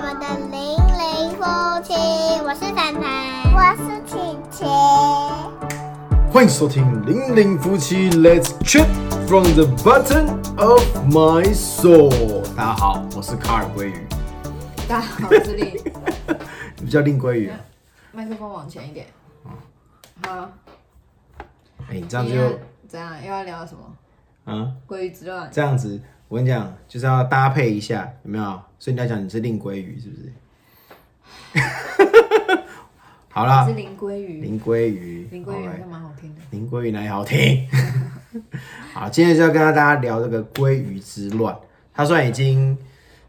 [0.00, 1.44] 们的零零夫
[1.82, 1.92] 妻，
[2.42, 4.16] 我是凡凡，我是琪
[4.50, 4.64] 琪。
[6.32, 8.88] 欢迎收听《零零夫妻 Let's Chat
[9.28, 10.80] from the bottom of
[11.14, 12.10] my soul》。
[12.56, 14.06] 大家好，我是卡尔鲑鱼，
[14.88, 15.74] 大家好，我是令。
[16.76, 17.60] 你们叫令鲑鱼啊？
[18.12, 19.06] 麦克风往前一点。
[20.26, 20.50] 好，
[21.90, 22.58] 哎、你这样今天就
[22.88, 23.22] 怎样？
[23.22, 24.50] 又要聊什么？
[24.50, 25.50] 啊，鲑鱼之乱。
[25.52, 26.00] 这样子，
[26.30, 28.44] 我跟你讲，就是要搭配一下，有没有？
[28.78, 30.32] 所以你要讲你是令鲑鱼，是不是？
[33.28, 34.40] 好啦我是，林鲑鱼。
[34.40, 36.40] 林鲑鱼，林鲑鱼蛮好听的。
[36.52, 37.66] 林鲑鱼哪里好听？
[38.94, 41.58] 好，今天就要跟大家聊这个鲑鱼之乱。
[41.92, 42.78] 它虽然已经，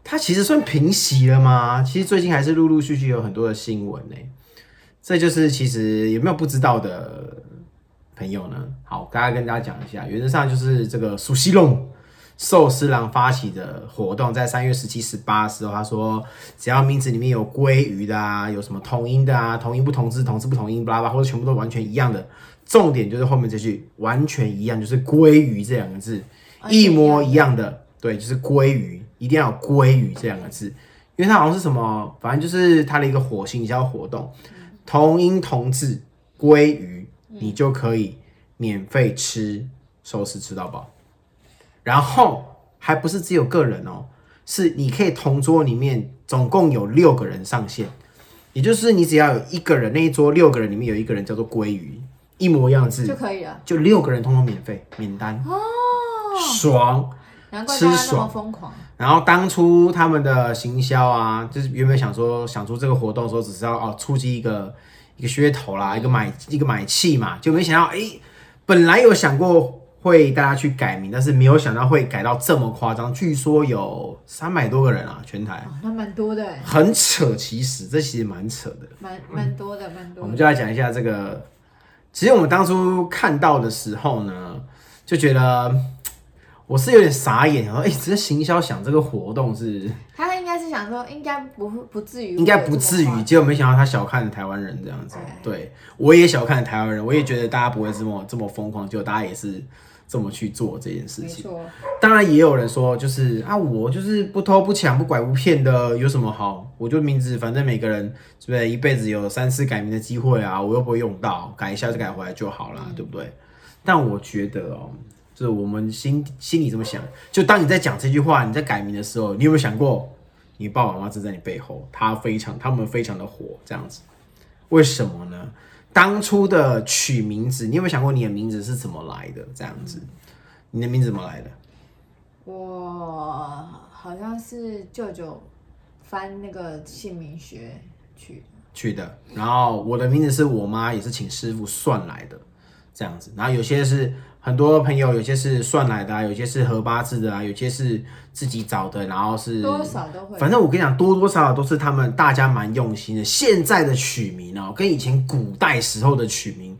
[0.04, 1.82] 它其实算平息了吗？
[1.82, 4.16] 其实最近还是陆陆续续有很多的新闻呢。
[5.02, 7.42] 这就是其实有没有不知道的
[8.14, 8.56] 朋友呢？
[8.84, 11.90] 好，大家跟大家讲一下，原则上就是这个苏西龙
[12.42, 16.20] 寿司郎发起的活动，在三月十七、十八的时候，他说
[16.58, 22.26] 只要名字里面有鲑鱼的啊，有什么同音的啊，同音不同字，同字不同音，巴拉巴拉，或者全部都完全一样的，
[22.66, 26.20] 重点就是后面这句完全一样，就是鲑鱼这两个字，
[26.68, 30.66] 一模一样的，对，就是鲑鱼，一定要有鲑鱼这两个字，
[31.14, 34.28] 因为它好像是什么，反正就是它的一个火星销活动，
[34.84, 36.02] 同音同字
[36.36, 38.18] 鲑鱼，你就可以
[38.56, 39.64] 免费吃
[40.02, 40.91] 寿司吃到饱。
[41.82, 42.44] 然后
[42.78, 44.06] 还不是只有个人哦，
[44.46, 47.88] 是你可以同桌里面总共有六个人上线，
[48.52, 52.00] 也就是你只要有一个人，那一桌六个人里面有一个人叫做鲑鱼，
[52.38, 53.60] 一模一样的字就，可以了。
[53.64, 55.58] 就六个人通通免费免单，哦，
[56.58, 57.10] 爽。
[57.68, 58.72] 吃爽疯狂。
[58.96, 64.74] 然后当初他们的行销啊，就是原本想说想出这个活动的时候，只是要哦出击一个
[65.18, 67.98] 一个噱头啦，一个买一个买气嘛，就没想到哎，
[68.64, 78.88] 本来有想过会大家去改名，但是没有想到会改到这么夸张，据说有三百多个人啊，全台哦，那蛮多的哎，很扯，其实这其实蛮扯的。
[78.98, 80.22] 蛮蛮多的，蛮多的。
[80.22, 81.46] 我们就来讲一下这个。
[82.12, 84.60] 其实我们当初看到的时候呢，
[85.06, 85.74] 就觉得
[86.66, 95.16] 我是有点傻眼，想说，哎、这行销想这个活动是他应该是想说，应该不不至于，应该不至于，结果没想到他小看了台湾人这样子。
[95.42, 99.64] 对对，我也小看了台湾人，我也觉得大家不会这么这么疯狂，结果大家也是
[100.12, 101.50] 这么去做这件事情。
[101.98, 106.70] 当然也有人说，就是啊，我就是不偷不抢不拐不骗的，有什么好？
[106.76, 110.60] 我就名字，反正每个人是不是一辈子有三次改名的机会啊？
[110.60, 113.32] 我又不会用到，改一下就改回来就好啦，对不对？
[113.82, 114.90] 但我觉得哦、
[115.34, 120.12] 就是我们心心里这么想，就当你在讲这句话，你在改名的时候，你有没有想过，
[120.58, 124.02] 你爸爸妈妈正在你背后，他非常他们非常的火这样子，
[124.68, 125.48] 为什么呢？
[125.92, 129.46] 当初的取名字，你有没有想过你的名字是怎么来的？
[129.54, 130.00] 这样子，
[130.70, 131.50] 你的名字怎么来的？
[132.44, 135.40] 我好像是舅舅
[136.02, 137.80] 翻那个姓名学
[138.16, 138.42] 去，
[138.74, 139.18] 去的。
[139.34, 142.40] 然后我的名字是我妈也是请师傅算来的，
[142.92, 143.32] 这样子。
[143.36, 144.12] 然后有些是
[144.44, 150.36] 很多朋友，有些是算来的啊，有些是合八字的啊，有些是自己找的，然后是多少都会。
[150.36, 153.24] 反正我跟你讲，多多少少都是他们大家蛮用心的。
[153.24, 156.76] 现在的取名哦，跟以前古代时候的取名，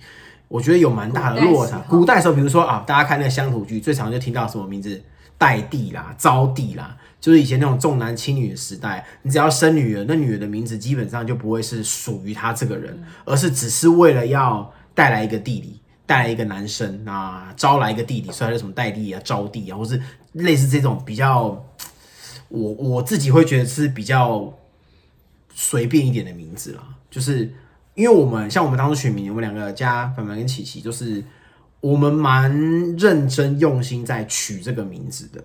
[0.48, 1.78] 我觉得有蛮大的落差。
[1.78, 5.00] 古代时候古代时候，比如说啊，大家看那个乡土剧，最常就听到什么名字？
[5.38, 20.00] 代地啦、招地啦，就是以前那种重男轻女的时代，你只要生女儿，那女儿的名字基本上就不会是属于他这个人，而是只是为了要带来一个弟弟，带一个男生啊，招来一个弟弟，所以他就什么代弟啊、招弟啊，或是
[20.32, 21.64] 类似这种比较，
[22.48, 24.52] 我我自己会觉得是比较
[25.54, 27.52] 随便一点的名字啦，就是
[27.94, 31.22] 因为我们像我们当初取名，我们两个加凡凡跟琪琪，就是
[31.80, 32.50] 我们蛮
[32.96, 35.42] 认真用心在取这个名字的，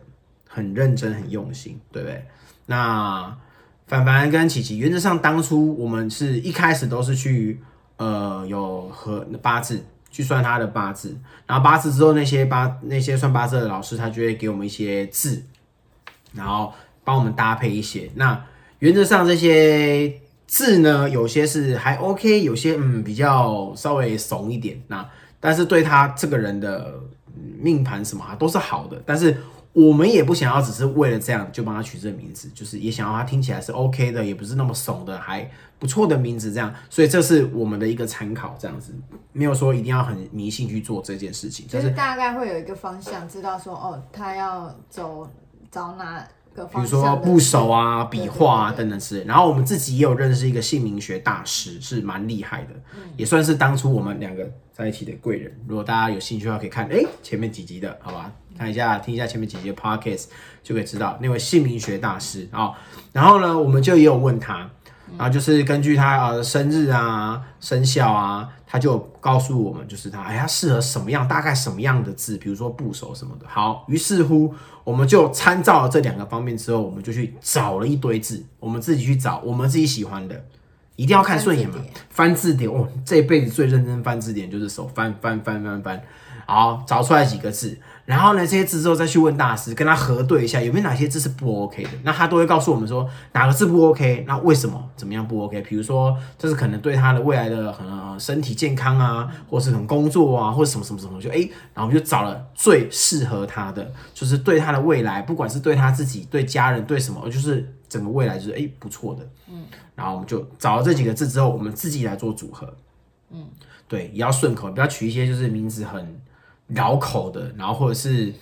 [0.47, 2.25] 很认真很用心，对不对？
[2.65, 3.37] 那
[3.85, 7.61] 凡凡跟琪琪，原则上当初我们是一开始都是去
[7.95, 9.81] 呃有和八字
[10.17, 15.43] 去算他的八字，然后八字之后那些八那些算八字的老师，他就会给我们一些字，
[16.33, 16.73] 然后
[17.03, 18.09] 帮我们搭配一些。
[18.15, 18.43] 那
[18.79, 20.11] 原则上这些
[20.47, 24.81] 字呢，有些是还 OK，有些嗯比较稍微怂一点。
[24.87, 25.07] 那
[25.39, 26.95] 但是对他这个人的
[27.61, 29.37] 命盘什么啊都是好的，但是
[29.77, 35.47] 我们也不想要只是为了这样就帮他取这个名字，就是也想要他听起来是 OK 的，也不是那么怂的，还
[35.77, 36.73] 不错的名字这样。
[36.89, 38.91] 所以这是我们的一个参考，这样子
[39.33, 45.29] 没有说一定要很迷信去做这件事情，就是大概会有一个方向，知道说哦，他要走
[45.69, 46.95] 找哪个比方向比。
[46.95, 49.25] 如说部首啊、对笔画啊等等之类。
[49.25, 55.55] 然后我们自己也有认识一个姓名学大师，是蛮厉害的，嗯也算是当初我们两个在一起的贵人。
[55.67, 58.33] 如果大家有兴趣的话，可以看哎、前面几集的，好吧？
[58.57, 60.25] 看一下听一下前面几节 podcast
[60.63, 62.71] 就可以知道那位姓名学大师啊、
[63.13, 64.69] 然后呢，我们就也有问他，
[65.17, 73.45] 然后就是根据他呃生日啊、生肖啊，他就告诉我们，就是他哎，他适合什么样，大概什么样的字，比如说部首什么的。
[73.47, 80.43] 好，于是乎我们就参照了这两个方面之后，我们就去找了一堆字，我们自己去找我们自己喜欢的，
[80.97, 81.75] 一定要看顺眼嘛。
[82.09, 86.03] 翻字典，哦，这辈子最认真翻字典就是手翻翻翻翻翻，
[86.45, 95.61] 好，找出来几个字，然后呢，这些字之后再去问大师，跟他核对一下有没有哪些字是不 OK 的，那他都会告诉我们说哪个字不 OK，那为什么，怎么样不 OK？
[95.63, 101.39] 比如说这是可能对他的未来的呃身体健康啊，或是可能工作啊，或者什么什么什么，就哎，
[101.73, 109.65] 然后我们就找了最适合他的，就是对他的未来，不管是对他自己、对家人、对什么，就是整个未来就是哎不错的，嗯，
[109.95, 112.73] 然后我们就找了这几个字之后，我们自己来做组合，
[113.31, 113.47] 嗯，
[113.85, 116.17] 对，也要顺口，不要取一些就是名字很
[116.67, 118.33] 绕口的，然后或者是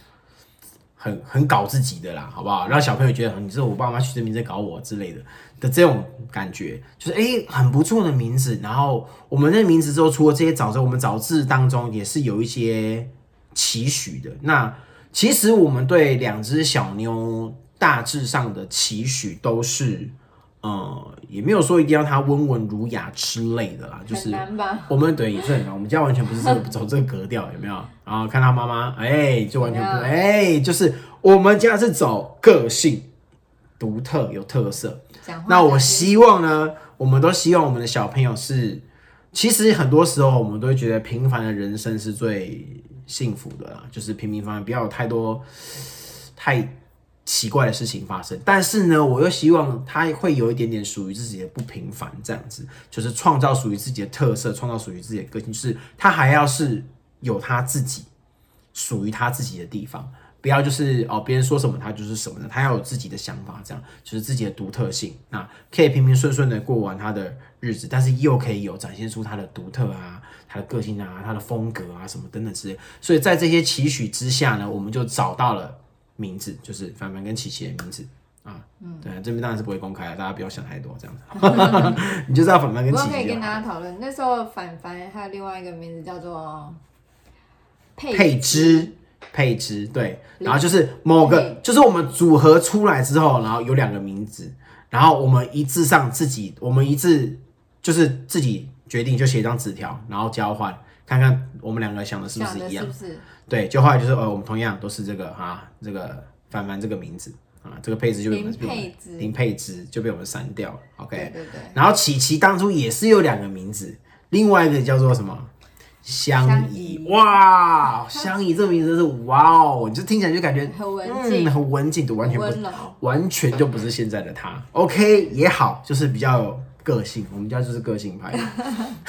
[0.95, 2.68] 很很搞自己的啦，好不好？
[2.68, 5.22] 让小朋友觉得你是我爸妈取这名字在搞我之类的
[5.60, 8.60] 的这种感觉，就是诶很不错的名字。
[8.63, 13.07] 然后我们的名字之后，除了这些早字，我们早字当中也是有一些
[13.54, 14.31] 期许的。
[14.42, 14.75] 那
[15.12, 20.10] 其实我们对两只小妞大致上的期许都是。
[20.66, 24.36] 呃，也没有说一定要他温文儒雅之类的啦，就是？
[24.90, 27.76] 我们对也是很难，我们家完全不是这个走这个格调，有没有？
[28.04, 33.04] 然后看他妈妈，哎，就完全不哎，就是我们家是走个性、
[33.78, 35.02] 独特、有特色。
[35.48, 38.82] 那我希望呢，我们都希望我们的小朋友是，
[39.32, 45.40] 其实很多时候我们都会觉得平凡的人生是最幸福的啦，就是平平凡凡，不要有太多
[46.36, 46.68] 太
[47.25, 48.39] 奇怪的事情发生。
[48.45, 56.83] 但是呢，我又希望他会有一点点属于自己的不平凡，这样子，就是创造属于自己的特色，创造属于自己的个性，就是他还要是
[57.22, 58.06] 有他自己
[58.74, 60.10] 属于他自己的地方。
[60.42, 65.16] 不要就是哦，别人说什么他就是什么的，他要有自己的想法，这样就是自己的独特性。
[65.30, 72.78] 那可以平平顺顺的过完他的日子，但是又可以有展现出他的独特啊，他的个性啊，他的风格啊什么等等之类。
[73.01, 75.75] 所以在这些期许之下呢，我们就找到了
[76.16, 78.06] 名字，就是凡凡跟琪琪的名字
[78.44, 78.60] 啊。
[78.80, 83.08] 嗯，对，这边当然是不会公开的，大家不要想太多，这样子， 你就知道凡凡跟琪琪。
[83.08, 83.40] 我可以跟。
[83.40, 86.74] 大家讨论，那时候凡凡还有另外一个名字叫做
[87.96, 88.94] 佩配枝，
[89.34, 94.54] 配置，对，然后就是某个，就是我们组合出来之后，然后有两个名字，
[94.90, 97.40] 然后我们一致上自己，我们一致
[97.82, 102.94] 就是自己决定，就写一张纸条，然后交换，看看我们两个想的是不是一样是不。
[102.94, 103.20] 是？
[103.47, 107.33] 对，就后来就是呃，我们同样都是这个啊，这个凡凡这个名字
[107.63, 110.80] 啊，这个配置就被我们林佩芝林佩芝就被我们删掉了。
[110.97, 113.95] OK，对对对，然后琪琪当初也是有两个名字，
[114.30, 115.38] 另外一个叫做什么？
[116.01, 122.45] 香香怡怡，哇，香怡这个名字是哇哦，你就听起来就感觉很文静嗯，很文静，的，完全不。
[123.00, 124.63] 完全就不是现在的她。
[124.74, 128.32] OK 也好，就是比较有个性，我们家就是个性派。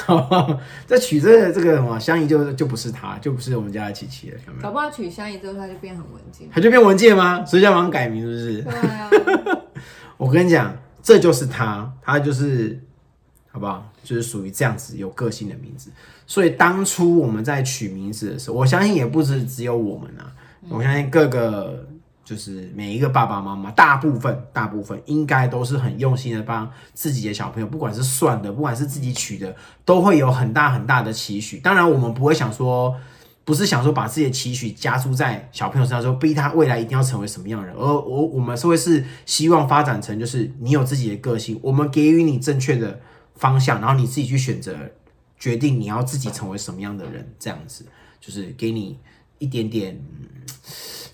[0.88, 4.62] 这取这个这个什么香姨就就不是他，就不是我们家的琪琪了，有没有？
[4.62, 6.48] 搞不好取香姨之后，他就变很文静。
[6.50, 7.44] 他就变文界吗？
[7.44, 8.62] 所以叫忙改名是不是？
[8.62, 9.10] 对啊，
[10.16, 12.80] 我跟你讲，这就是他，他就是
[13.50, 13.92] 好不好？
[14.02, 15.90] 就是属于这样子有个性的名字。
[16.26, 20.32] 所以当初我们在取名字的时候，我相信也不是只有我们啊，
[20.68, 21.86] 我相信各个
[22.26, 31.58] 就是每一个爸爸妈妈，大部分大部分应该都是很用心的帮自己的小朋友，不管是算的，不管是自己取的，都会有很大很大的期许。
[31.58, 32.94] 当然，我们不会想说。
[33.46, 42.98] 不是想说把自己的期许加注在小朋友身上，说逼他未来一定要成为什么样的人，而我我们是会是希望发展成就是你有自己的个性，我们给予你正确的
[43.36, 44.76] 方向，然后你自己去选择
[45.38, 47.86] 决定你要自己成为什么样的人，这样子
[48.18, 48.98] 就是给你
[49.38, 49.96] 一点点、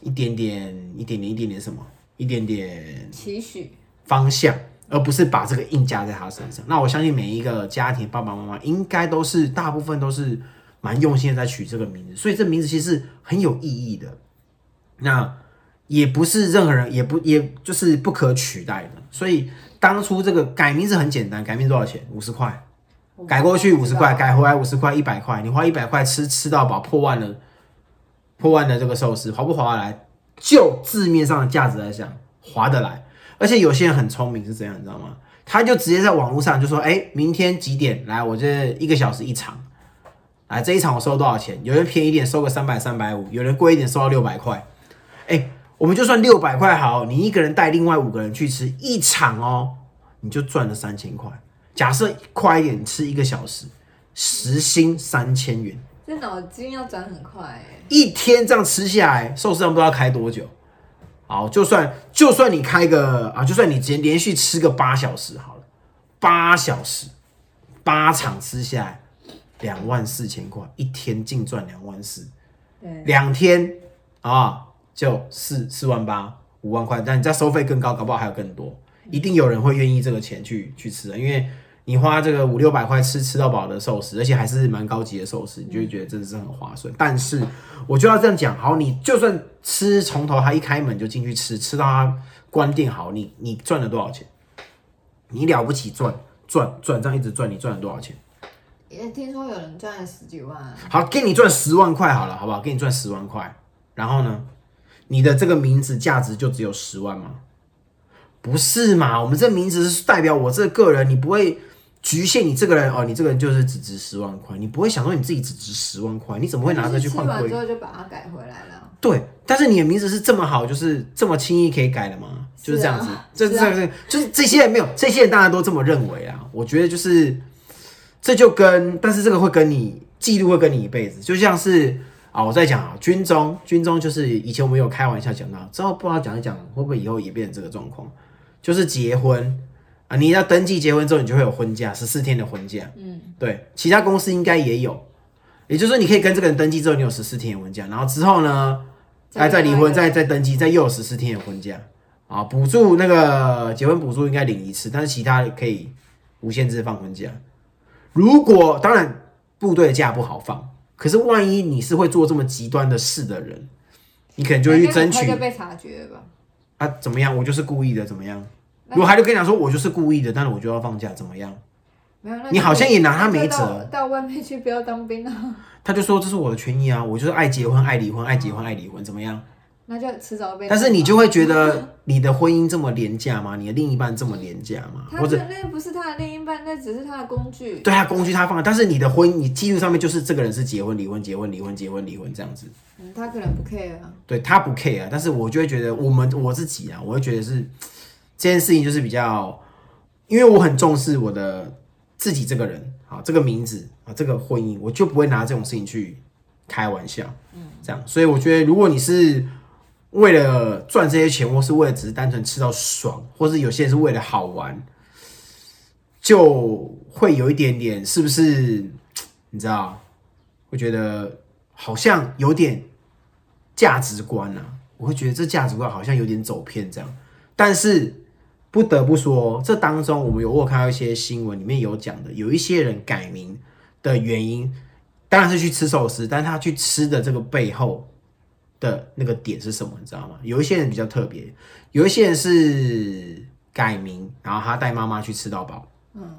[0.03, 1.85] 一点点、一点点、一点点什么，
[2.17, 3.71] 一点点期许
[4.05, 4.55] 方向，
[4.89, 6.65] 而不是把这个硬加在他身上。
[6.69, 10.39] 那我相信每一个家庭爸爸妈妈应该都是大部分都是
[10.81, 14.19] 蛮用心的在取这个名字，所以这名字其实很有意义的。
[14.99, 15.37] 那
[15.87, 19.03] 也不是任何人，也不也就是不可取代的。
[19.11, 22.01] 所以当初这个改名字很简单，改名多少钱？
[22.11, 22.65] 五十块，
[23.27, 27.37] 改过去五十块，改回来五十块，一百块，你花一百块吃吃到饱，破万了，
[28.43, 30.05] 破万的这个寿司划不划得来？
[30.37, 33.05] 就字面上的价值来讲，划得来。
[33.39, 35.17] 而且有些人很聪明，是怎样，你知道吗？
[35.45, 38.21] 他就直接在网络上就说：“哎、明天几点来？
[38.23, 39.65] 我这一个小时一场，
[40.49, 41.61] 来这一场我收多少钱？
[41.63, 44.67] 有人便宜一点收个三百、三百五，有人贵一点收到六百块。
[45.29, 49.71] 哎，我们就算六百块好，你一个人带另外五个人去吃一场哦，
[50.21, 51.31] 你就赚了三千块。
[51.75, 53.67] 假设快一点，吃一个小时，
[54.15, 55.77] 时薪三千元，
[56.21, 57.65] 脑筋要转很快哎。
[57.89, 60.49] 一天这样吃下来，寿司上不知道开多久。
[61.27, 65.63] 好，就算就算你开个啊，就算你连连续吃个八小时好了，
[66.19, 67.09] 八小时
[67.83, 69.01] 八场吃下来，
[69.61, 72.29] 两万四千块，一天净赚两万四，
[72.83, 73.73] 对，两天
[74.21, 78.79] 啊就四四万八五万块，但你再收费更高，搞不好还有更多，
[79.11, 81.49] 一定有人会愿意这个钱去去吃的，因为
[81.85, 86.93] 你花这个五六百块吃吃到饱的寿司，而且还是蛮高级的寿司，你就会觉得真的是很划算。
[86.97, 87.45] 但是
[87.87, 92.17] 我就要这样讲，好，你就算吃从头他一开门就进去吃，吃到他
[92.51, 94.27] 关店好，你你赚了多少钱？
[95.29, 96.15] 你了不起赚
[96.47, 98.17] 赚赚这样一直赚，你赚了多少钱？
[98.89, 102.61] 也听说有人赚了十几万啊，好，给你赚十万块好了，好不好？
[102.61, 103.57] 给你赚十万块，
[103.95, 104.45] 然后呢，
[105.09, 107.37] 你的这个名字价值就只有十万吗？
[108.43, 109.23] 不是嘛？
[109.23, 111.59] 我们这名字是代表我这个人，你不会
[112.03, 117.55] 局限你这个人哦，你这个人就是只值十万块，你不会想说你自己只值十万块，你怎么会拿着去换贵吃完之？
[117.57, 118.91] 后就把它改回来了。
[119.01, 122.47] 对，但是你的名字是这么好，就是这么轻易可以改的吗？
[122.61, 126.45] 就是这样子， 这这这就是这些人没有，这些人大家都这么认为啊。
[126.53, 127.37] 我觉得就是
[128.21, 131.99] 这就跟，但是这个会跟你记录会跟你一辈子，就像是
[132.31, 138.09] 啊，我在讲啊，军中，军中就是以前我们有开玩笑讲到，之后不知道讲一讲会不会以后也变成这个状况，
[138.61, 139.59] 就是结婚
[140.13, 145.07] 啊，你要登记结婚之后，你就会有婚假，十四天的婚假，嗯，对，其他公司应该也有，
[145.69, 148.85] 也就是说你可以跟这个人登记之后，你有十四天的婚假，然后之后呢？
[149.31, 151.81] 再，再离婚，再再登记，再又有十四天的婚假
[152.29, 155.89] 啊，补助那个结婚补助应该领一次，但是其他可以
[156.41, 157.31] 无限制放婚假。
[158.13, 159.23] 如果当然
[159.59, 163.67] 部队的假不好放，可是万一你是会做这么极端的事的人，
[164.35, 166.25] 你可能就会去争取被察觉了吧？
[166.77, 167.35] 啊，怎么样？
[167.35, 168.47] 我就是故意的，怎么样？
[168.93, 171.53] 如果他就跟你讲说，我就是故意的，但是我就要放假，怎么样？
[172.21, 173.57] 没有，那你好像也拿他没辙
[173.91, 179.41] 到到外面去不要当兵啊，他就说这是我的权益啊，我就是爱结婚爱离婚，爱结婚爱离婚，怎么样？
[179.87, 180.69] 那就迟早被。
[180.69, 183.57] 但是你就会觉得你的婚姻这么廉价吗？
[183.57, 185.09] 你的另一半这么廉价吗？
[185.11, 187.81] 他或者那不是他的另一半，那只是他的工具。
[187.81, 192.69] 对他工具他放了，但是你的婚姻你记录上面就是这个人是结婚离婚结婚离婚结婚离婚这样子，
[193.01, 194.09] 嗯，他可能不 care 啊。
[194.25, 197.69] 对他不 care 啊，但是我就会觉得我们我自己啊，我会觉得是
[198.43, 199.57] 这件事情就是比较，
[200.27, 201.79] 因为我很重视我的
[202.19, 206.21] 自己这个人啊，这个名字啊，这个婚姻，我就不会拿这种事情去
[206.67, 209.47] 开玩笑，嗯，这样，所以我觉得如果你是
[210.11, 214.85] 为了赚这些钱，或是为了只是单纯吃到爽，或是有些人是为了好玩，
[216.21, 218.91] 就会有一点点是不是？
[219.51, 220.03] 你知道，
[220.69, 221.39] 会觉得
[221.75, 222.83] 好像有点
[223.77, 227.17] 价值观啊，我会觉得这价值观好像有点走偏这样。
[227.55, 228.13] 但是
[228.73, 233.57] 不得不说，这当中我们有我看到一些新闻里面有讲的，有一些人改名
[234.03, 234.75] 的原因，
[235.29, 238.09] 当然是去吃寿司，但是他去吃的这个背后
[238.81, 240.37] 的那个点是什么，你知道吗？
[240.43, 241.53] 有一些人比较特别，
[241.91, 246.35] 有一些人是改名，然后他带妈妈去吃到饱，嗯，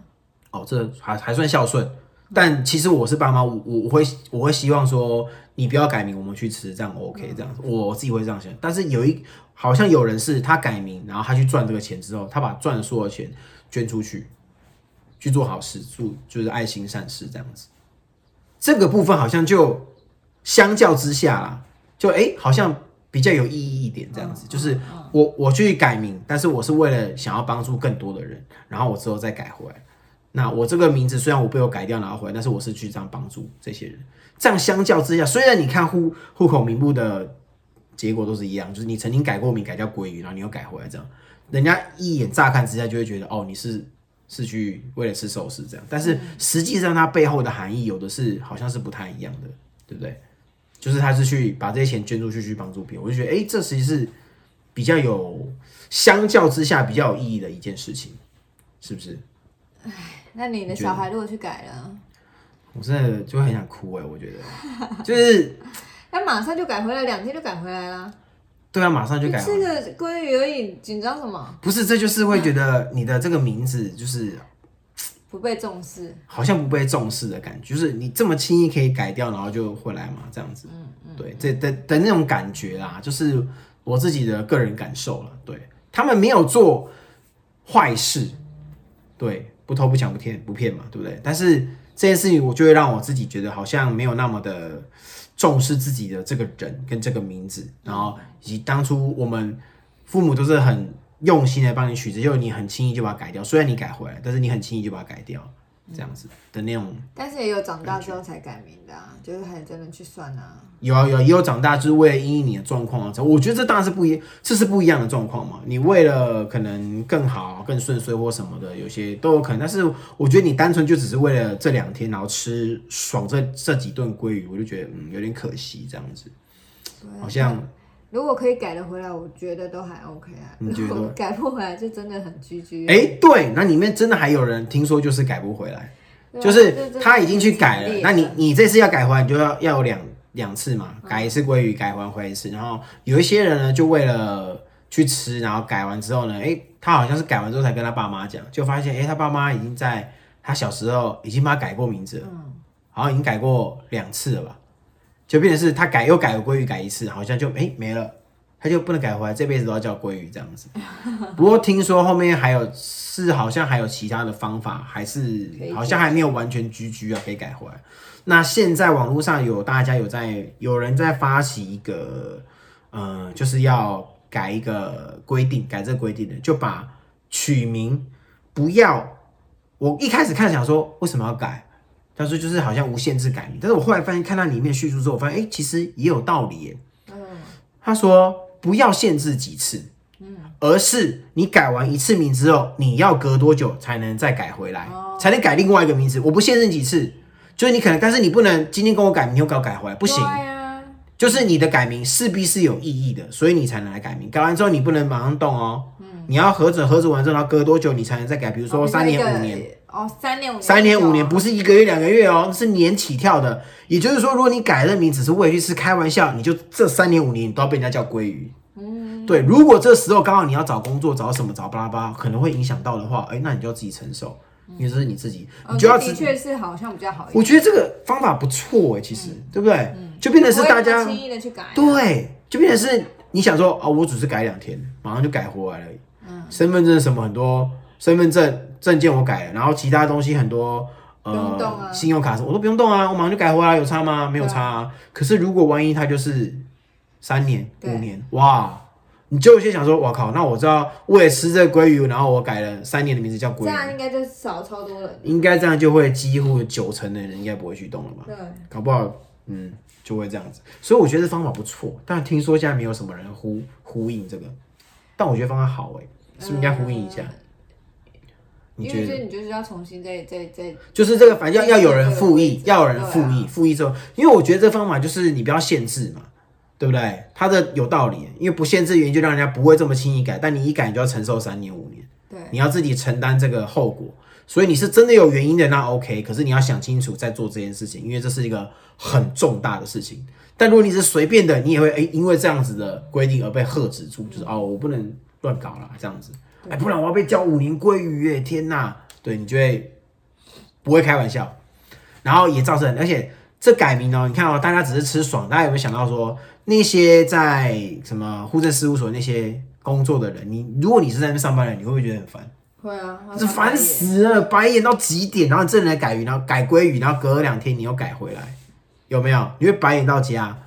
[0.50, 1.88] 哦，这还还算孝顺。
[2.34, 8.52] 但其实我是爸妈，我我会我会希望说你不要改名，我们去吃，这样 OK 这样子，我自己会这样想。
[8.60, 13.32] 但是有一好像有人是他改名，然后他去赚这个钱之后，他把赚的所有钱
[13.70, 14.28] 捐出去，
[15.20, 17.68] 去做好事，做就是爱心善事这样子。
[18.60, 19.94] 这个部分好像就
[20.44, 21.64] 相较之下啦，
[21.98, 22.76] 就哎、诶好像
[23.12, 24.48] 比较有意义一点这样子。
[24.48, 24.80] 就是
[25.12, 29.84] 我我去改名，但是我是为了想要帮助更多的人，然后我之后再改回来。
[30.34, 33.98] 那我这个名字虽然我被我改掉拿回来，但是我是去这样帮助这些人。
[34.38, 37.36] 这样相较之下，虽然你看户户口名簿的
[37.96, 41.08] 结果都是一样，就是你曾经改过名，改叫鲑鱼，然后你又改回来，这样
[41.52, 43.86] 人家一眼乍看之下就会觉得哦，你是
[44.28, 45.86] 是去为了吃寿司这样。
[45.88, 49.48] 但是实际上它背后的含义有的是好像是不太一样的，
[49.88, 50.20] 对不对？
[50.80, 54.06] 就是他是去把这些钱捐出去去帮助别人，我就觉得哎、诶这实际是
[54.74, 55.48] 比较有
[55.90, 58.12] 相较之下比较有意义的一件事情，
[58.82, 59.18] 是不是？
[60.34, 61.96] 那你的小孩如果去改了，
[62.74, 65.58] 我真的就会很想哭哎、我觉得就是
[66.12, 68.12] 他马上就改回来，两天就改回来啦。
[68.72, 69.60] 对啊，马上就改吃完。
[69.60, 71.56] 个鲑鱼而已，紧张什么？
[71.62, 74.40] 不是，这就是会觉得你的这个名字就是
[75.30, 76.16] 不被重视。
[76.26, 80.68] 好像不被重视的感觉，就是你这么轻易可以改掉，然后就回来嘛，这样子。
[80.72, 83.46] 嗯嗯，对，这的的那种感觉啦，就是
[83.84, 85.32] 我自己的个人感受了。
[85.46, 86.90] 对他们没有做
[87.72, 88.28] 坏事，
[89.16, 91.20] 对，不偷不抢不骗不骗嘛，对不对？
[91.24, 91.60] 但是
[91.96, 94.82] 这件事情，我就会让我自己觉得好像没有那么的
[95.38, 99.58] 重视自己的这个人跟这个名字，然后以及当初我们
[100.06, 103.44] 父母都是很用心的帮你取，只有你很轻易就把它改掉。
[103.44, 105.54] 虽然你改回来，但是你很轻易就把它改掉。
[105.94, 106.96] 这样子的那种。
[107.14, 110.62] 但是也有长大之后才改名的啊，就是还真的去算啊。
[110.80, 115.62] 有啊有啊，也有长大就是为了因应你的状况啊，我觉得这当然是不一，这是不一样的状况嘛。
[115.66, 119.60] 你为了可能更好、更顺遂或什么的，有些都有可能。
[119.60, 126.30] 但是我觉得你单纯就只是为了这两天，然后吃爽这这几顿鲑鱼，我就觉得嗯有点可惜这样子。
[127.22, 127.62] 好像
[128.14, 130.54] 如果可以改得回来，我觉得都还 OK 啊。
[130.60, 132.86] 你觉得如果改不回来，就真的很居居。
[132.86, 135.92] 哎、对，那里面真的还有人听说就是改不回来，
[136.32, 140.00] 啊就是他已经去改了那你你这次要改回来，你就要要有两
[140.34, 142.50] 两次嘛，改一次鲑鱼，改完回一次。
[142.50, 152.28] 然后有一些人呢，就为了去吃，然后改完之后呢，哎、他好像是改完之后才跟他爸妈讲，就发现哎、诶他爸妈已经在他小时候已经帮他改过名字了，
[152.92, 154.60] 好像已经改过两次了吧，
[155.34, 158.08] 就变成是他改又改了鲑鱼改一次，好像就哎、诶没了。
[158.60, 160.70] 他就不能改回来，这辈子都要叫鲑鱼这样子。
[161.36, 167.82] 不过听说后面还有是好像还有其他的方法，还是好像还没有完全居居啊，可以改回来。
[168.26, 172.40] 那现在网络上有大家有在有人在发起一个，
[172.92, 176.88] 呃，就是要改一个规定，改这个规定的，就把
[177.32, 178.06] 取名
[178.54, 179.18] 不要。
[179.80, 181.68] 我一开始看想说为什么要改，
[182.16, 186.78] 他说就是好像无限制改名，但是我后来发现看到里面叙述之后，我发现哎、诶其实也有道理耶。
[187.12, 187.16] 嗯，
[187.82, 189.84] 他说不要限制几次，
[190.60, 194.88] 而是你改完一次名之后，你要隔多久才能再改回来，
[195.20, 196.20] 才能改另外一个名字。
[196.20, 197.12] 我不限制几次，
[197.58, 200.24] 就是你可能，但是你不能今天跟我改，名，又给我改回来，不行。
[200.24, 200.84] 啊，
[201.18, 204.30] 就是你的改名势必是有意义的，所以你才能来改名。
[204.30, 205.84] 改完之后你不能马上动哦，
[206.28, 208.52] 你要核准，核准完之后，然后隔多久你才能再改？
[208.52, 209.60] 比如说三年、五年。
[209.94, 213.62] 哦，三年五年，三年五年不是一个月两个月哦，是年起跳的。
[213.88, 218.52] 也就是说，如果你改了名只是为了去吃开玩笑，你就这三年五年你都要被人家叫鲑鱼。
[218.76, 219.42] 嗯，对。
[219.42, 224.36] 如果这时候刚好你要找工作，找什么找巴拉巴拉，可能会影响到的话，哎、那你就要自己承受，
[224.80, 227.40] 因为这是你自己，哦你就要的确是好像比较好一点。
[227.40, 229.94] 我觉得这个方法不错哎，其实、对不对？
[230.20, 235.86] 就变成是大家轻易的去改啊，对，就变成是你想说哦，我只是改两天，马上就改回来了。
[236.28, 237.70] 嗯，身份证什么很多，
[238.00, 240.86] 身份证证件我改了，然后其他东西很多。
[241.24, 244.30] 呃，啊信用卡什么我都不用动啊，我马上就改回来，有差吗？
[244.30, 244.94] 没有差啊。
[245.14, 246.54] 可是如果万一他就是
[247.22, 248.78] 三年、五年，哇，
[249.30, 255.18] 你就有些想说，我靠，那我知道为了吃这个鲑鱼，然后我改了三年的名字叫鲑这样，应该就少超多人。
[255.24, 258.24] 应该这样就会几乎有九成的人应该不会去动了吧？
[258.28, 258.36] 对，
[258.68, 259.10] 搞不好，
[259.46, 259.72] 嗯，
[260.04, 260.60] 就会这样子。
[260.82, 264.46] 所以我觉得这方法不错，但听说现在没有什么人呼呼应这个，
[265.16, 266.04] 但我觉得方法好哎、
[266.38, 267.24] 是不是应该呼应一下？
[268.76, 269.02] 你觉得？
[269.02, 276.22] 因为这你就是要重新再再再就是这个，反正要要有人复议，要有人复议，复议之后，因为我觉得这方法就是你不要限制嘛，
[276.78, 277.24] 对不对？
[277.34, 282.06] 它的有道理，因为不限制原因就让人家不会这么轻易改，但你一改你就要承受三年五年。
[282.30, 284.08] 对你要自己承担这个后果。
[284.46, 286.22] 所以你是真的有原因的，那 OK。
[286.22, 290.26] 可是你要想清楚再做这件事情，因为这是一个很重大的事情。
[290.58, 296.32] 但如果你是随便的，你也会诶、因为这样子的规定而被喝止住，就是哦，我不能乱搞啦，这样子，
[296.70, 298.40] 哎、不然我要被叫五年鲑鱼耶！
[298.40, 299.94] 天哪，对你就会
[300.82, 301.56] 不会开玩笑，
[302.22, 312.52] 然后也造成，而且这改名哦，你看哦，大家只是吃爽，大家有没有想到说那些在什么户政事务所那些工作的人，你如果你是在那边上班的人，你会不会觉得很烦？
[312.82, 318.42] 会啊，这烦死了，白眼到极点，然后你真的来改鱼，然后改鲑鱼，然后隔了两天你又改回来，
[319.08, 319.52] 有没有？
[319.60, 320.58] 你会白眼到家，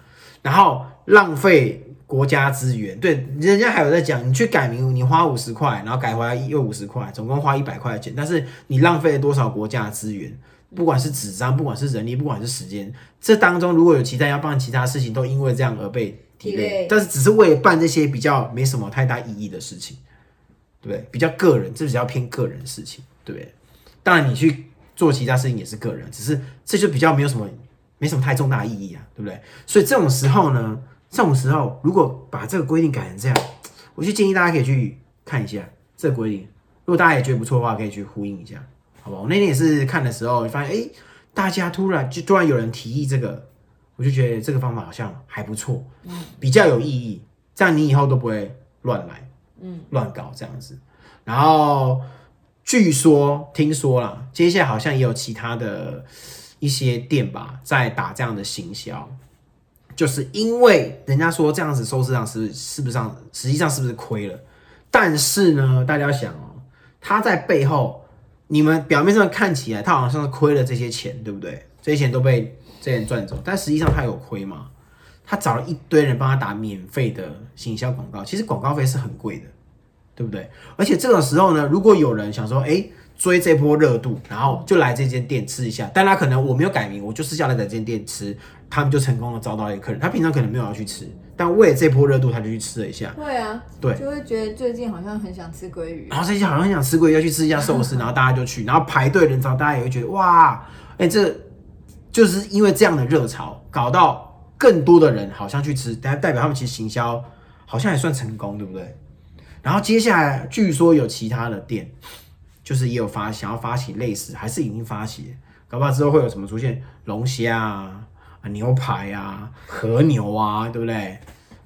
[0.41, 2.99] 然后浪费国家资源。
[2.99, 10.37] 对，人家还有在讲，你去改名，你花五十块，然后改回来又五十块，总共花一百块钱，但是你浪费了多少国家的资源？
[10.75, 19.97] 不管是纸张，不管是人力，不管是时间，这当中如果有其他要办其他事情，都因为这样而被 delay，delay 但是只是为了办这些比较没什么太大意义的事情。
[20.83, 21.09] 对不对？
[21.11, 23.53] 比较个人，这比较偏个人的事情，对不对？
[24.05, 27.49] 当然，你去做其他事情也是个人，只是这就比较没有什么，
[27.99, 29.41] 没什么太重大意义啊，对不对？
[29.67, 30.79] 所以这种时候呢，
[31.11, 33.37] 这种时候如果把这个规定改成这样，
[33.95, 35.63] 我就建议大家可以去看一下
[35.97, 36.41] 这个规定。
[36.85, 38.65] 如果大家也觉得不错的话，可以去呼应一下，
[39.03, 39.23] 好不好？
[39.23, 40.93] 我那天也是看的时候，发现哎，诶
[41.35, 43.49] 大家突然就突然有人提议这个，
[43.97, 45.85] 我就觉得这个方法好像还不错，
[46.39, 47.23] 比较有意义，
[47.55, 49.23] 这样你以后都不会乱来。
[49.89, 50.79] 乱搞这样子。
[51.25, 52.01] 然后
[52.63, 56.05] 据说听说啦，接下来好像也有其他的
[56.59, 59.09] 一些店吧，在打这样的行销，
[59.97, 64.39] 就是因为人家说这样子收市场是是不是上实际上是不是亏了？
[64.91, 66.61] 但是呢，大家想哦，
[67.01, 68.05] 他在背后，
[68.47, 71.67] 你们表面上看起来他好像是亏了这些钱，对不对？
[71.83, 74.69] 这些钱都被这些人赚走，但实际上他有亏吗？
[75.25, 79.47] 他找了一堆人帮他打免费的行销广告，其实广告费是很贵的，
[80.15, 80.49] 对不对？
[80.77, 82.85] 而且这个时候呢，如果有人想说，哎，
[83.19, 85.91] 追这波热度，然后就来这间店吃一下。
[85.93, 88.37] 但他可能我没有改名，我就是下来这间店吃，
[88.69, 90.01] 他们就成功的招到一个客人。
[90.01, 93.13] 他平常可能没有要去吃，但为了这波热度，他就去吃了一下。
[93.17, 96.09] 会啊，对就会觉得最近好像很想吃鲑鱼。
[96.11, 100.67] 然后最近好像很想吃鲑鱼，要去吃一下 寿司，然后大家就去，然后排队人潮，大家也会觉得哇，
[100.99, 101.35] 哎、这
[102.11, 107.23] 就是因为这样的热潮，搞到更多的人好像去吃，代代表他们其实行销
[107.67, 108.97] 好像也算成功，对不对？
[109.63, 111.91] 然后接下来据说有其他的店，
[112.63, 115.37] 就是也有发想要发起类似，还是已经发起了，
[115.69, 118.07] 搞不好之后会有什么出现龙虾啊、啊
[118.49, 121.19] 牛排啊、和牛啊，对不对？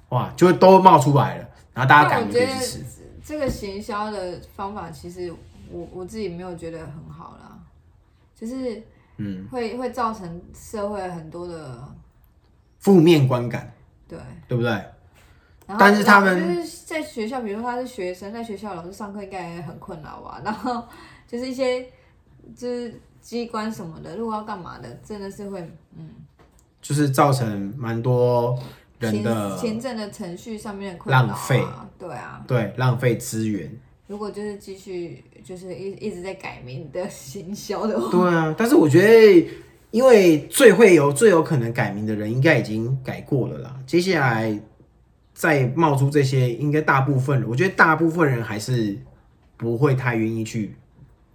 [0.09, 2.85] 哇，就会都冒出来了，然后大家赶但我觉得着可以去吃。
[3.23, 5.33] 这个行销的方法，其实
[5.69, 7.57] 我我自己没有觉得很好啦，
[8.35, 8.81] 就是
[9.17, 11.87] 嗯，会会造成社会很多的
[12.79, 13.71] 负面观感，
[14.07, 14.19] 对。
[14.47, 14.83] 对不对？
[15.79, 20.41] 但是他们就是在学校，比如说他是学生，在学校老师上课应该也很困扰吧。
[20.43, 20.83] 然后
[21.25, 21.81] 就是一些
[22.53, 25.61] 就是机关什么的，如果要干嘛的，真的是会
[25.95, 26.09] 嗯
[26.81, 28.57] 就是造成蛮多
[28.99, 31.63] 人行的签证的程序上面的困扰、啊、浪费
[31.99, 33.71] 对啊，对浪费资源。
[34.07, 39.49] 如果就是继续就是一一直在改名的行销的话，对啊，但是我觉得，
[39.91, 43.79] 因为最会有最有可能改名的人，应该已经改过了啦。
[43.87, 44.59] 接下来
[45.33, 48.97] 再冒出这些，应该大部分人，我觉得大部分人还是
[49.55, 50.75] 不会太愿意去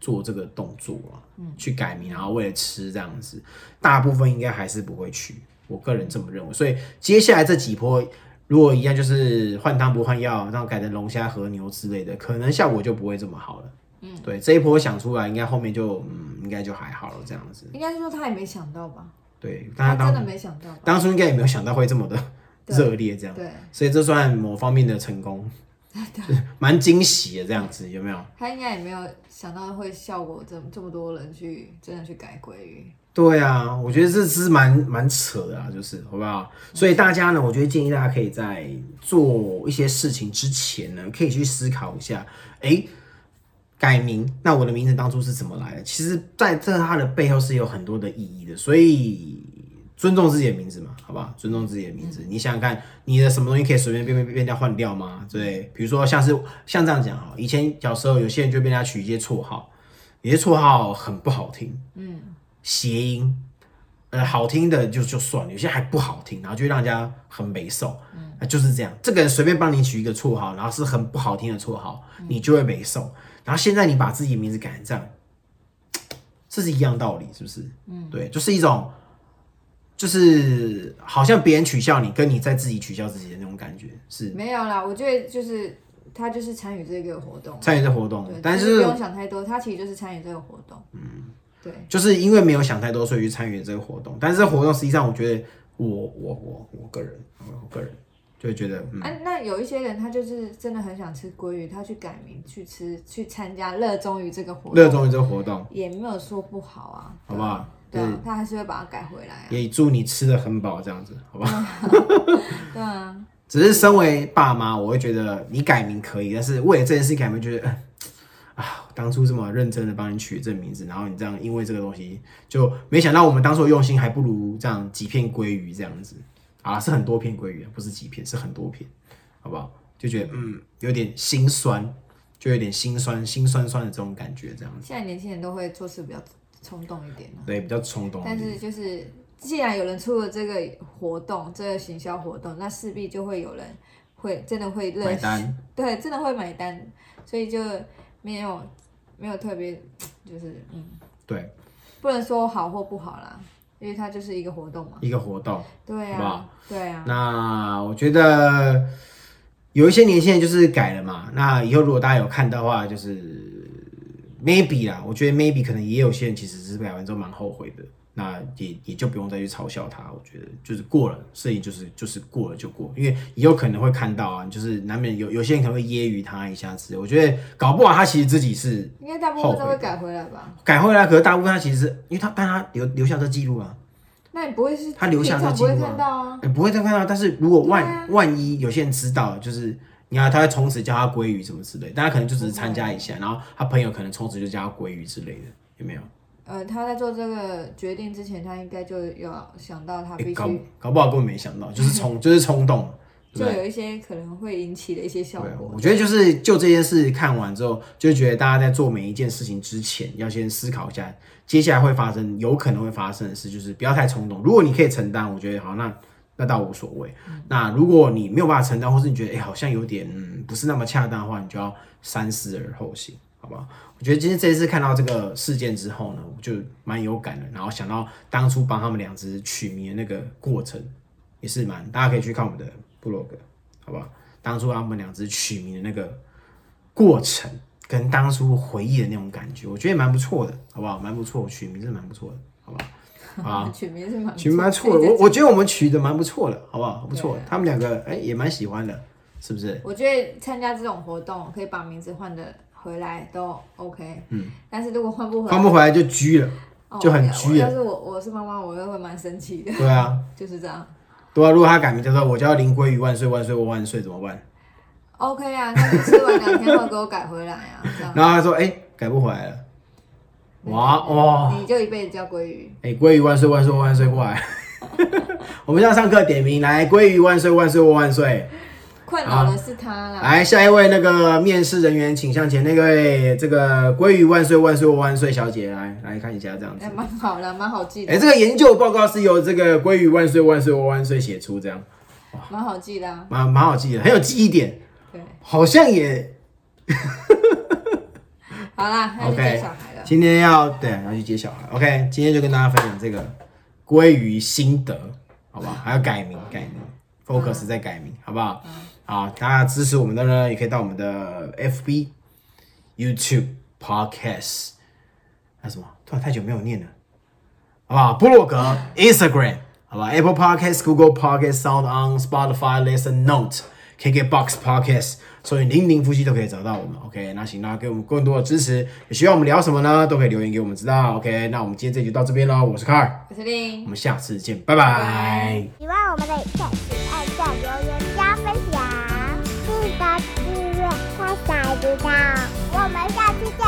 [0.06, 3.42] 做这个动作啊，嗯去改名，然后为了吃这样子，
[3.80, 5.34] 大部分应该还是不会去。
[5.66, 8.00] 我个人这么认为，所以接下来这几波。
[8.46, 13.64] 如果一样就是换汤不换药，然后改成龙虾和牛之类的，可能效果就不会这么好了。
[14.02, 17.66] 嗯，对，这一波想出来，应该后面就嗯，应该就还好了这样子。
[17.72, 19.04] 应该是说他也没想到吧？
[19.40, 20.72] 对，但他真的没想到？
[20.84, 22.16] 当初应该也没有想到会这么的
[22.66, 25.50] 热烈这样，对，所以这算某方面的成功，就是
[26.58, 28.24] 蛮惊喜的这样子，有没有？
[28.38, 32.90] 他应该也没有想到会效果这这么多人去真的去改鲑鱼。
[33.12, 36.50] 对啊，我觉得这是蛮蛮扯的啊，就是好不好？
[36.74, 42.26] 所以大家呢，我觉得建议大家可以在做一些事情之前呢，可以去思考一下，
[42.60, 42.84] 哎、
[43.78, 45.82] 改名，那我的名字当初是怎么来的？
[45.82, 49.42] 其实在这它的背后是有很多的意义的，所以
[49.96, 51.32] 尊重自己的名字嘛，好不好？
[51.38, 55.26] 尊重自己的名字，你想想看，你的什么东西可以随便变变变掉换掉吗？
[55.30, 59.70] 对，比如说像是像这样讲哈，以前小时候有些人就被人家取一些绰号，
[60.20, 62.20] 有些绰号很不好听，嗯，
[62.62, 63.34] 谐音，
[64.10, 68.92] 呃，好听的就就算了，有些还不好听，然后就让人家很没受，嗯，就是这样。
[69.02, 73.10] 这个人随便帮你取一个绰号，然后是很不好听的绰号，你就会没受。
[73.44, 75.06] 然后现在你把自己的名字改成这样，
[76.50, 77.64] 这是一样道理，是不是？
[77.86, 78.90] 嗯，对，就是一种，
[79.96, 84.30] 就是好像别人取笑你，跟你在自己取笑自己的那种感觉，是。
[84.30, 85.74] 没有啦，我觉得就是
[86.12, 90.76] 他就是参与这个活动，参与这活动对，，但是不用想太多，他其实就是参与这个活动。
[90.92, 91.00] 嗯，
[91.62, 94.18] 对，就是因为没有想太多，所以去参与这个活动。
[94.20, 95.44] 但是这个活动实际上，我觉得
[95.78, 97.90] 我我我我个人，我个人
[98.38, 107.66] 就会觉得，嗯，啊，那有一些人他就是真的很想吃鲑鱼，他去改名去吃去参加，热衷于这个活动，热衷于这个活动，也没有说不好啊，好不好？
[107.96, 109.46] 对啊，他还是会把它改回来啊。
[109.50, 111.64] 也祝你吃的很饱，这样子，好不好？
[112.72, 113.16] 对啊，
[113.48, 117.78] 只是身为爸妈，我会觉得你改名可以，但是为了这件事改名，觉得、呃
[118.56, 126.16] 啊，当初这么认真的帮你取这名字，然后你这样因为这个东西，就没想到我们当初的用心还不如这样几片鲑鱼这样子
[126.62, 128.88] 啊，是很多片鲑鱼，不是几片，是很多片，
[129.40, 129.70] 好不好？
[129.98, 131.94] 就觉得嗯，有点心酸，
[132.38, 136.22] 就有点心酸、心酸酸的这种感觉，这样子，现在年轻人都会做事比较
[136.66, 138.36] 冲动一点啊对，比较冲动但。
[138.36, 139.06] 是就是
[139.38, 140.54] 既然有人出了这个
[140.98, 143.64] 活动，这个行销活动，那势必就会有人
[144.16, 146.80] 会真的会热买单，对，真的会买单，
[147.24, 147.60] 所以就
[148.22, 148.60] 没有
[149.16, 149.80] 没有特别
[150.24, 150.84] 就是嗯，
[151.26, 151.48] 对，
[152.00, 153.38] 不能说好或不好啦，
[153.78, 154.98] 因为它就是一个活动嘛。
[155.00, 155.62] 一个活动。
[155.84, 158.84] 对好不好啊，对啊，那我觉得
[159.74, 161.30] 有一些年轻人就是改了嘛。
[161.34, 163.35] 那以后如果大家有看到的话，就是
[164.46, 167.82] maybe 啦，我觉得 maybe 可能也有些人其实是买完之后蛮后悔的。
[168.18, 176.96] 那也也就不用再去嘲笑他，我觉得就是过了，所以就是就是过了就过，因为也有可能会看到啊，就是难免有有些人可能会揶揄他一下子。
[176.96, 180.50] 我觉得搞不好他其实自己是应该大部分都会改回来吧？
[180.64, 183.76] 改回来，可是大部分他其实是因为他但他留留下这记录啊，
[184.32, 186.38] 那你不会是他留下这记录啊看到啊？
[186.40, 187.04] 欸不会再看到。
[187.04, 195.46] 但是如果万、万一有些人知道，就是你看他会从此叫他鲑鱼什么之类，大家可能就只是参加一下，然后他朋友可能从此就叫他鲑鱼之类的，
[195.78, 196.00] 有没有？
[196.44, 200.34] 呃，他在做这个决定之前，他应该就有想到他必须
[200.78, 202.88] 搞不好根本没想到，就是冲 就是冲动，
[203.34, 205.72] 就有一些可能会引起的一些效，果。
[205.74, 211.12] 我觉得就是就这件事看完之后，就觉得大家在做每一件事情之前，要先思考一下
[211.48, 214.40] 接下来会发生有可能会发生的事，就是不要太冲动。
[214.44, 215.92] 如果你可以承担，我觉得好，那
[216.36, 217.14] 那倒无所谓。
[217.48, 223.66] 那如果你没有办法承担，或是你觉得哎、诶好像有点嗯不是那么恰当的话，你就要三思而后行，好不好？
[223.98, 230.82] 我觉得今天这一次看到这个事件之后呢，我就蛮有感的，然后想到当初帮他们两只取名的那个过程，
[231.40, 232.66] 也是蛮大家可以去看我们的
[233.00, 233.36] 部落格，
[233.84, 234.06] 好不好？
[234.42, 236.16] 当初他们两只取名的那个
[236.92, 237.50] 过程，
[237.88, 240.98] 跟当初回忆的那种感觉，我觉得蛮不错的，好不好？
[240.98, 242.36] 蛮不错，取名是蛮不错的，
[243.42, 247.06] 啊， 取名是蛮取名蛮错的，我我觉得我们取的蛮不错的，好不好？
[247.08, 248.98] 不错，他们两个哎、也蛮喜欢的，
[249.40, 249.80] 是不是？
[249.84, 256.48] 我觉得参加这种活动可以把名字换的回来都 OK，嗯，但是如果换不回来，换不回来就拘了，
[256.88, 260.86] 哦就很我拘了要是我我是妈妈，我又会蛮生气的，对啊，就是这样。
[261.34, 261.50] 对啊。
[261.50, 264.40] 如果他改名叫做我叫林鲑鱼万岁万岁万万岁怎么办
[265.18, 267.82] ？OK 啊，那你吃完两天后给我改回来啊，
[268.14, 269.56] 然后他说哎、改不回来了，
[270.66, 271.54] 哇哇！
[271.58, 272.72] 你就一辈子叫鲑鱼。
[272.82, 274.42] 哎、鲑鱼万岁万岁万岁过来！
[275.64, 278.48] 我们要上课点名，来，鲑鱼万岁万岁万岁！
[279.04, 282.64] 困扰的是他啦，来，下一位那个面试人员，请向前。
[282.64, 286.90] 那位这个鲑鱼万岁万岁万岁小姐，来来看一下这样子哎，。
[286.92, 291.80] 蛮好的，蛮好记的哎、的，这个研究报告是由这个鲑鱼万岁万岁万岁写出，这样
[292.50, 293.24] 蛮好记的啊。
[293.28, 294.80] 蛮蛮好记的，很有记忆点，
[295.12, 296.34] 对，好像也
[298.74, 299.95] 好啦，那就 OK 接小孩了。
[300.06, 301.68] 今天要对要去接小孩。
[301.72, 303.28] OK，今天就跟大家分享这个
[303.84, 304.96] 鲑鱼心得，
[305.50, 305.74] 好不好？
[305.82, 306.70] 还要改名，改名
[307.26, 308.62] ，focus 在改名，好不好？
[309.04, 312.10] 好，大家支持我们的呢，也可以到我们的 FB、
[312.96, 313.48] YouTube、
[313.80, 314.74] Podcast，
[315.60, 315.84] 还有什么？
[316.06, 316.86] 突然太久没有念了，
[317.86, 318.14] 好不好？
[318.14, 319.56] 部落格、Instagram，
[319.88, 323.62] 好吧？Apple Podcast、Google Podcast、Sound On、Spotify、Listen Note、
[324.00, 326.96] KKBox Podcast，所以零零夫妻都可以找到我们。
[327.04, 330.06] OK，那行，那给我们更多的支持，也希望我们聊什么呢？
[330.06, 331.16] 都可以留言给我们知道。
[331.16, 332.64] OK，那我们今天这集就到这边喽。
[332.64, 338.82] 我是 Car，我是令我，们下次见，拜拜拜喜欢我们的影片，请按下留言加分享，
[339.66, 340.02] 记得
[340.36, 342.06] 订阅开小铃铛。
[342.72, 343.60] 我们下次见，